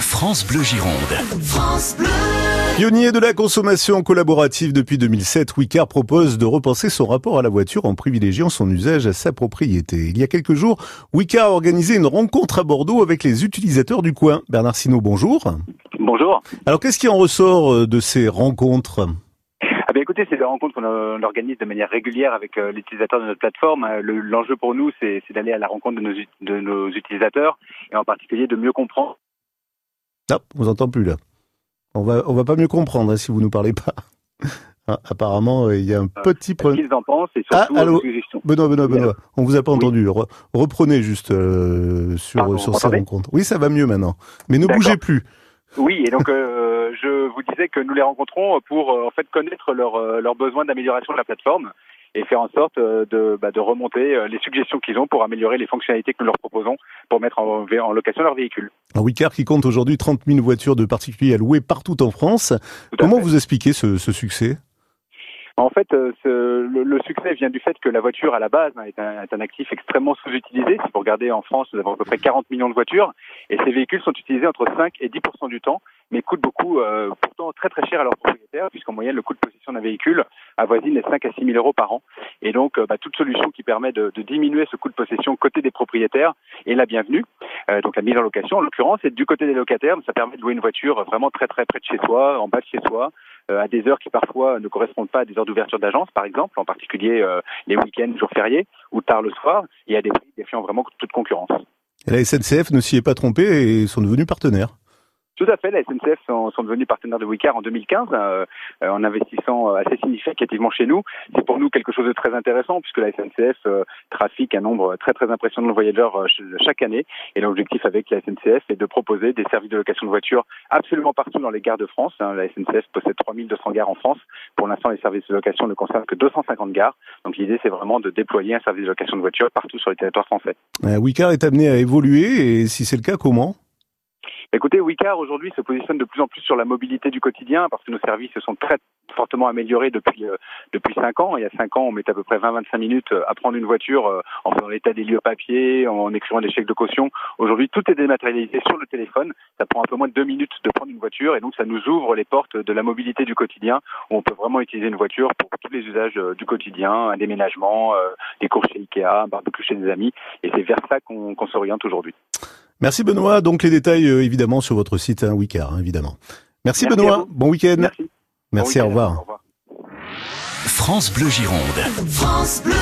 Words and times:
France 0.00 0.46
Bleu 0.46 0.62
Gironde. 0.62 0.92
France 1.42 1.96
Bleu. 1.98 2.06
Pionnier 2.76 3.10
de 3.12 3.18
la 3.18 3.32
consommation 3.34 4.02
collaborative 4.02 4.72
depuis 4.72 4.96
2007, 4.98 5.56
Wicard 5.56 5.88
propose 5.88 6.38
de 6.38 6.44
repenser 6.46 6.88
son 6.90 7.06
rapport 7.06 7.38
à 7.38 7.42
la 7.42 7.48
voiture 7.48 7.84
en 7.84 7.94
privilégiant 7.94 8.48
son 8.48 8.70
usage 8.70 9.06
à 9.06 9.12
sa 9.12 9.32
propriété. 9.32 9.96
Il 9.96 10.18
y 10.18 10.22
a 10.22 10.26
quelques 10.28 10.54
jours, 10.54 10.78
Wicard 11.12 11.46
a 11.46 11.50
organisé 11.50 11.96
une 11.96 12.06
rencontre 12.06 12.60
à 12.60 12.64
Bordeaux 12.64 13.02
avec 13.02 13.24
les 13.24 13.44
utilisateurs 13.44 14.02
du 14.02 14.12
coin. 14.14 14.40
Bernard 14.48 14.76
Sinault, 14.76 15.00
bonjour. 15.00 15.42
Bonjour. 15.98 16.42
Alors 16.66 16.78
qu'est-ce 16.80 16.98
qui 16.98 17.08
en 17.08 17.16
ressort 17.16 17.72
euh, 17.72 17.86
de 17.86 17.98
ces 18.00 18.28
rencontres? 18.28 19.06
Ah 19.60 19.92
bien 19.92 20.02
écoutez, 20.02 20.26
c'est 20.30 20.36
des 20.36 20.44
rencontres 20.44 20.74
qu'on 20.74 20.84
euh, 20.84 21.18
organise 21.22 21.58
de 21.58 21.64
manière 21.64 21.88
régulière 21.90 22.32
avec 22.34 22.56
euh, 22.58 22.70
les 22.72 22.80
utilisateurs 22.80 23.20
de 23.20 23.26
notre 23.26 23.40
plateforme. 23.40 23.86
Le- 24.02 24.20
L'enjeu 24.20 24.54
pour 24.56 24.74
nous, 24.74 24.90
c'est 25.00 25.22
d'aller 25.34 25.52
à 25.52 25.58
la 25.58 25.66
rencontre 25.66 25.96
de 25.96 26.02
nos, 26.02 26.12
ut- 26.12 26.28
de 26.42 26.60
nos 26.60 26.88
utilisateurs 26.90 27.58
et 27.92 27.96
en 27.96 28.04
particulier 28.04 28.46
de 28.46 28.54
mieux 28.54 28.72
comprendre. 28.72 29.18
Ah, 30.30 30.38
on 30.54 30.62
vous 30.62 30.68
entend 30.68 30.88
plus 30.88 31.04
là. 31.04 31.16
On 31.94 32.02
va, 32.02 32.22
on 32.26 32.34
va 32.34 32.44
pas 32.44 32.56
mieux 32.56 32.68
comprendre 32.68 33.12
hein, 33.12 33.16
si 33.16 33.30
vous 33.32 33.40
nous 33.40 33.50
parlez 33.50 33.72
pas. 33.72 33.94
Ah, 34.86 35.00
apparemment, 35.04 35.66
euh, 35.68 35.76
il 35.76 35.84
y 35.84 35.94
a 35.94 36.00
un 36.00 36.06
petit 36.06 36.50
ce 36.50 36.54
problème. 36.54 36.84
qu'ils 36.86 36.94
en 36.94 37.02
pensent 37.02 37.30
et 37.36 37.42
Ah, 37.50 37.64
surtout 37.66 37.76
allô 37.80 38.00
suggestions. 38.00 38.40
Benoît, 38.44 38.68
Benoît, 38.68 38.88
Benoît, 38.88 39.14
on 39.36 39.44
vous 39.44 39.56
a 39.56 39.62
pas 39.62 39.72
Oui. 39.72 39.78
entendu. 39.78 40.06
Re- 40.06 40.28
reprenez 40.54 41.02
juste 41.02 41.30
euh, 41.30 42.16
sur, 42.16 42.40
Pardon, 42.40 42.58
sur 42.58 42.76
ces 42.76 42.88
rencontres. 42.88 43.30
Oui, 43.32 43.44
ça 43.44 43.58
va 43.58 43.68
mieux 43.68 43.86
maintenant. 43.86 44.16
Mais 44.48 44.58
ne 44.58 44.66
bougez 44.66 44.96
plus. 44.96 45.24
Oui, 45.76 46.02
et 46.06 46.10
donc 46.10 46.28
euh, 46.28 46.67
je 47.00 47.26
vous 47.28 47.42
disais 47.42 47.68
que 47.68 47.80
nous 47.80 47.94
les 47.94 48.02
rencontrons 48.02 48.60
pour 48.62 48.92
euh, 48.92 49.06
en 49.06 49.10
fait 49.10 49.26
connaître 49.30 49.72
leurs 49.72 49.96
euh, 49.96 50.20
leurs 50.20 50.34
besoins 50.34 50.64
d'amélioration 50.64 51.12
de 51.12 51.18
la 51.18 51.24
plateforme 51.24 51.72
et 52.14 52.24
faire 52.24 52.40
en 52.40 52.48
sorte 52.48 52.78
euh, 52.78 53.04
de, 53.10 53.38
bah, 53.40 53.50
de 53.50 53.60
remonter 53.60 54.28
les 54.28 54.38
suggestions 54.38 54.78
qu'ils 54.80 54.98
ont 54.98 55.06
pour 55.06 55.22
améliorer 55.22 55.58
les 55.58 55.66
fonctionnalités 55.66 56.12
que 56.14 56.18
nous 56.20 56.26
leur 56.26 56.38
proposons 56.38 56.76
pour 57.10 57.20
mettre 57.20 57.38
en, 57.38 57.66
en 57.70 57.92
location 57.92 58.22
leur 58.22 58.34
véhicule. 58.34 58.70
Un 58.94 59.00
Wicard 59.00 59.32
qui 59.32 59.44
compte 59.44 59.66
aujourd'hui 59.66 59.96
30 59.98 60.20
000 60.26 60.40
voitures 60.42 60.74
de 60.76 60.86
particuliers 60.86 61.34
à 61.34 61.38
louer 61.38 61.60
partout 61.60 62.02
en 62.02 62.10
France. 62.10 62.52
Comment 62.98 63.16
fait. 63.16 63.22
vous 63.22 63.34
expliquez 63.34 63.72
ce, 63.72 63.98
ce 63.98 64.12
succès? 64.12 64.56
En 65.58 65.70
fait, 65.70 65.88
ce- 65.90 66.68
le, 66.72 66.84
le 66.84 67.00
succès 67.04 67.34
vient 67.34 67.50
du 67.50 67.58
fait 67.58 67.76
que 67.82 67.88
la 67.88 68.00
voiture, 68.00 68.32
à 68.32 68.38
la 68.38 68.48
base, 68.48 68.72
hein, 68.76 68.84
est, 68.84 68.96
un, 69.00 69.22
est 69.24 69.32
un 69.34 69.40
actif 69.40 69.66
extrêmement 69.72 70.14
sous-utilisé. 70.22 70.76
Si 70.84 70.90
vous 70.94 71.00
regardez 71.00 71.32
en 71.32 71.42
France, 71.42 71.66
nous 71.72 71.80
avons 71.80 71.94
à 71.94 71.96
peu 71.96 72.04
près 72.04 72.16
40 72.18 72.48
millions 72.50 72.68
de 72.68 72.74
voitures, 72.74 73.12
et 73.50 73.56
ces 73.64 73.72
véhicules 73.72 74.00
sont 74.02 74.12
utilisés 74.12 74.46
entre 74.46 74.66
5 74.76 74.94
et 75.00 75.08
10% 75.08 75.48
du 75.48 75.60
temps, 75.60 75.82
mais 76.10 76.22
coûtent 76.22 76.40
beaucoup, 76.40 76.80
euh, 76.80 77.10
pourtant 77.20 77.52
très 77.52 77.68
très 77.68 77.86
cher 77.86 78.00
à 78.00 78.04
leurs 78.04 78.16
propriétaires, 78.16 78.68
puisqu'en 78.70 78.92
moyenne, 78.92 79.16
le 79.16 79.22
coût 79.22 79.34
de 79.34 79.38
possession 79.38 79.72
d'un 79.72 79.80
véhicule 79.80 80.24
avoisine 80.56 80.94
les 80.94 81.02
5 81.02 81.24
à 81.24 81.32
6 81.32 81.44
000 81.44 81.56
euros 81.56 81.72
par 81.72 81.92
an. 81.92 82.02
Et 82.42 82.52
donc, 82.52 82.78
euh, 82.78 82.86
bah, 82.86 82.96
toute 82.98 83.16
solution 83.16 83.50
qui 83.50 83.62
permet 83.62 83.92
de, 83.92 84.10
de 84.14 84.22
diminuer 84.22 84.66
ce 84.70 84.76
coût 84.76 84.88
de 84.88 84.94
possession 84.94 85.36
côté 85.36 85.62
des 85.62 85.70
propriétaires 85.70 86.32
est 86.66 86.74
la 86.74 86.86
bienvenue. 86.86 87.24
Euh, 87.70 87.80
donc, 87.80 87.96
la 87.96 88.02
mise 88.02 88.16
en 88.16 88.22
location, 88.22 88.58
en 88.58 88.60
l'occurrence, 88.60 89.00
et 89.04 89.10
du 89.10 89.26
côté 89.26 89.46
des 89.46 89.54
locataires, 89.54 89.96
ça 90.06 90.12
permet 90.12 90.36
de 90.36 90.42
louer 90.42 90.54
une 90.54 90.60
voiture 90.60 91.04
vraiment 91.04 91.30
très 91.30 91.46
très 91.46 91.66
près 91.66 91.78
de 91.78 91.84
chez 91.84 91.98
soi, 92.04 92.40
en 92.40 92.48
bas 92.48 92.60
de 92.60 92.66
chez 92.66 92.80
soi, 92.86 93.10
euh, 93.50 93.60
à 93.60 93.68
des 93.68 93.86
heures 93.88 93.98
qui 93.98 94.10
parfois 94.10 94.60
ne 94.60 94.68
correspondent 94.68 95.08
pas 95.08 95.20
à 95.20 95.24
des 95.24 95.38
heures 95.38 95.46
d'ouverture 95.46 95.78
d'agence, 95.78 96.08
par 96.12 96.24
exemple, 96.24 96.58
en 96.58 96.64
particulier 96.64 97.20
euh, 97.20 97.40
les 97.66 97.76
week-ends, 97.76 98.12
jours 98.18 98.30
fériés 98.34 98.66
ou 98.92 99.00
tard 99.00 99.22
le 99.22 99.30
soir, 99.30 99.64
et 99.86 99.96
à 99.96 100.02
des 100.02 100.10
prix 100.10 100.28
défiant 100.36 100.62
vraiment 100.62 100.84
toute 100.98 101.12
concurrence. 101.12 101.50
Et 102.06 102.10
la 102.10 102.24
SNCF 102.24 102.70
ne 102.70 102.80
s'y 102.80 102.96
est 102.96 103.02
pas 103.02 103.14
trompée 103.14 103.42
et 103.42 103.86
sont 103.86 104.00
devenus 104.00 104.26
partenaires. 104.26 104.68
Tout 105.38 105.46
à 105.48 105.56
fait, 105.56 105.70
la 105.70 105.82
SNCF 105.84 106.18
sont, 106.26 106.50
devenus 106.64 106.86
partenaires 106.88 107.20
de 107.20 107.24
Wicard 107.24 107.56
en 107.56 107.62
2015 107.62 108.08
euh, 108.12 108.44
euh, 108.82 108.88
en 108.90 109.04
investissant 109.04 109.70
euh, 109.70 109.82
assez 109.86 109.96
significativement 109.98 110.70
chez 110.70 110.84
nous. 110.84 111.02
C'est 111.34 111.46
pour 111.46 111.58
nous 111.60 111.70
quelque 111.70 111.92
chose 111.92 112.06
de 112.06 112.12
très 112.12 112.34
intéressant 112.34 112.80
puisque 112.80 112.98
la 112.98 113.12
SNCF 113.12 113.56
euh, 113.66 113.84
trafique 114.10 114.54
un 114.56 114.60
nombre 114.60 114.96
très 114.96 115.12
très 115.12 115.30
impressionnant 115.30 115.68
de 115.68 115.72
voyageurs 115.72 116.16
euh, 116.16 116.26
ch- 116.26 116.48
chaque 116.66 116.82
année. 116.82 117.06
Et 117.36 117.40
l'objectif 117.40 117.86
avec 117.86 118.10
la 118.10 118.20
SNCF 118.20 118.64
est 118.68 118.76
de 118.76 118.84
proposer 118.86 119.32
des 119.32 119.44
services 119.50 119.70
de 119.70 119.76
location 119.76 120.06
de 120.06 120.10
voitures 120.10 120.44
absolument 120.70 121.12
partout 121.14 121.38
dans 121.38 121.50
les 121.50 121.60
gares 121.60 121.78
de 121.78 121.86
France. 121.86 122.12
hein. 122.18 122.34
La 122.34 122.48
SNCF 122.48 122.84
possède 122.92 123.14
3200 123.24 123.70
gares 123.70 123.88
en 123.88 123.94
France. 123.94 124.18
Pour 124.56 124.66
l'instant, 124.66 124.90
les 124.90 124.98
services 124.98 125.26
de 125.28 125.34
location 125.34 125.68
ne 125.68 125.74
concernent 125.74 126.04
que 126.06 126.16
250 126.16 126.72
gares. 126.72 126.96
Donc 127.24 127.36
l'idée, 127.36 127.60
c'est 127.62 127.68
vraiment 127.68 128.00
de 128.00 128.10
déployer 128.10 128.56
un 128.56 128.60
service 128.60 128.82
de 128.82 128.88
location 128.88 129.16
de 129.16 129.22
voitures 129.22 129.50
partout 129.52 129.78
sur 129.78 129.90
les 129.90 129.96
territoires 129.96 130.26
français. 130.26 130.56
Wicard 130.82 131.30
est 131.30 131.44
amené 131.44 131.68
à 131.68 131.76
évoluer 131.76 132.60
et 132.62 132.66
si 132.66 132.84
c'est 132.84 132.96
le 132.96 133.02
cas, 133.02 133.16
comment? 133.16 133.54
Écoutez, 134.50 134.80
Wicard 134.80 135.18
aujourd'hui 135.18 135.52
se 135.54 135.60
positionne 135.60 135.98
de 135.98 136.06
plus 136.06 136.22
en 136.22 136.26
plus 136.26 136.40
sur 136.40 136.56
la 136.56 136.64
mobilité 136.64 137.10
du 137.10 137.20
quotidien 137.20 137.68
parce 137.70 137.84
que 137.84 137.90
nos 137.90 137.98
services 137.98 138.32
se 138.32 138.40
sont 138.40 138.54
très 138.54 138.78
fortement 139.14 139.46
améliorés 139.46 139.90
depuis 139.90 140.24
euh, 140.24 140.36
depuis 140.72 140.94
cinq 140.94 141.20
ans. 141.20 141.36
Il 141.36 141.42
y 141.42 141.44
a 141.44 141.50
cinq 141.50 141.76
ans, 141.76 141.82
on 141.82 141.92
mettait 141.92 142.12
à 142.12 142.14
peu 142.14 142.24
près 142.24 142.38
20-25 142.38 142.78
minutes 142.78 143.12
euh, 143.12 143.22
à 143.28 143.34
prendre 143.34 143.58
une 143.58 143.66
voiture 143.66 144.06
euh, 144.06 144.22
en 144.46 144.52
faisant 144.52 144.68
l'état 144.68 144.94
des 144.94 145.04
lieux 145.04 145.20
papier, 145.20 145.86
en 145.86 146.14
écrivant 146.14 146.40
des 146.40 146.50
chèques 146.50 146.66
de 146.66 146.72
caution. 146.72 147.10
Aujourd'hui, 147.36 147.68
tout 147.68 147.82
est 147.90 147.94
dématérialisé 147.94 148.62
sur 148.66 148.78
le 148.78 148.86
téléphone. 148.86 149.34
Ça 149.58 149.66
prend 149.66 149.82
un 149.82 149.86
peu 149.86 149.96
moins 149.96 150.08
de 150.08 150.14
deux 150.14 150.24
minutes 150.24 150.54
de 150.64 150.70
prendre 150.74 150.90
une 150.90 150.98
voiture 150.98 151.36
et 151.36 151.40
donc 151.40 151.54
ça 151.54 151.66
nous 151.66 151.86
ouvre 151.86 152.14
les 152.14 152.24
portes 152.24 152.56
de 152.56 152.72
la 152.72 152.82
mobilité 152.82 153.26
du 153.26 153.34
quotidien 153.34 153.80
où 154.08 154.16
on 154.16 154.22
peut 154.22 154.34
vraiment 154.34 154.62
utiliser 154.62 154.88
une 154.88 154.96
voiture 154.96 155.28
pour 155.36 155.50
tous 155.62 155.70
les 155.70 155.80
usages 155.80 156.16
euh, 156.16 156.34
du 156.34 156.46
quotidien, 156.46 157.10
un 157.10 157.18
déménagement, 157.18 157.94
euh, 157.96 158.14
des 158.40 158.48
courses 158.48 158.68
chez 158.72 158.78
Ikea, 158.78 159.24
un 159.24 159.28
barbecue 159.28 159.62
chez 159.62 159.74
des 159.74 159.90
amis. 159.90 160.14
Et 160.42 160.50
c'est 160.54 160.62
vers 160.62 160.80
ça 160.88 161.00
qu'on 161.00 161.34
qu'on 161.34 161.46
s'oriente 161.48 161.84
aujourd'hui. 161.84 162.14
Merci 162.80 163.04
Benoît. 163.04 163.40
Donc 163.40 163.62
les 163.62 163.70
détails 163.70 164.06
euh, 164.06 164.22
évidemment 164.24 164.60
sur 164.60 164.74
votre 164.76 164.98
site 164.98 165.24
hein, 165.24 165.32
Wicard, 165.32 165.74
hein, 165.74 165.78
évidemment. 165.80 166.16
Merci, 166.64 166.86
Benoît. 166.86 167.26
Bon 167.30 167.48
week-end. 167.48 167.76
Merci. 167.78 168.10
Merci, 168.52 168.78
Bon 168.78 168.84
au 168.84 168.88
week-end. 168.88 168.88
revoir. 168.88 169.18
Au 169.18 169.20
revoir. 169.20 169.40
France 170.66 171.12
Bleu 171.12 171.28
Gironde. 171.28 171.58
France 172.08 172.62
Bleu. 172.64 172.74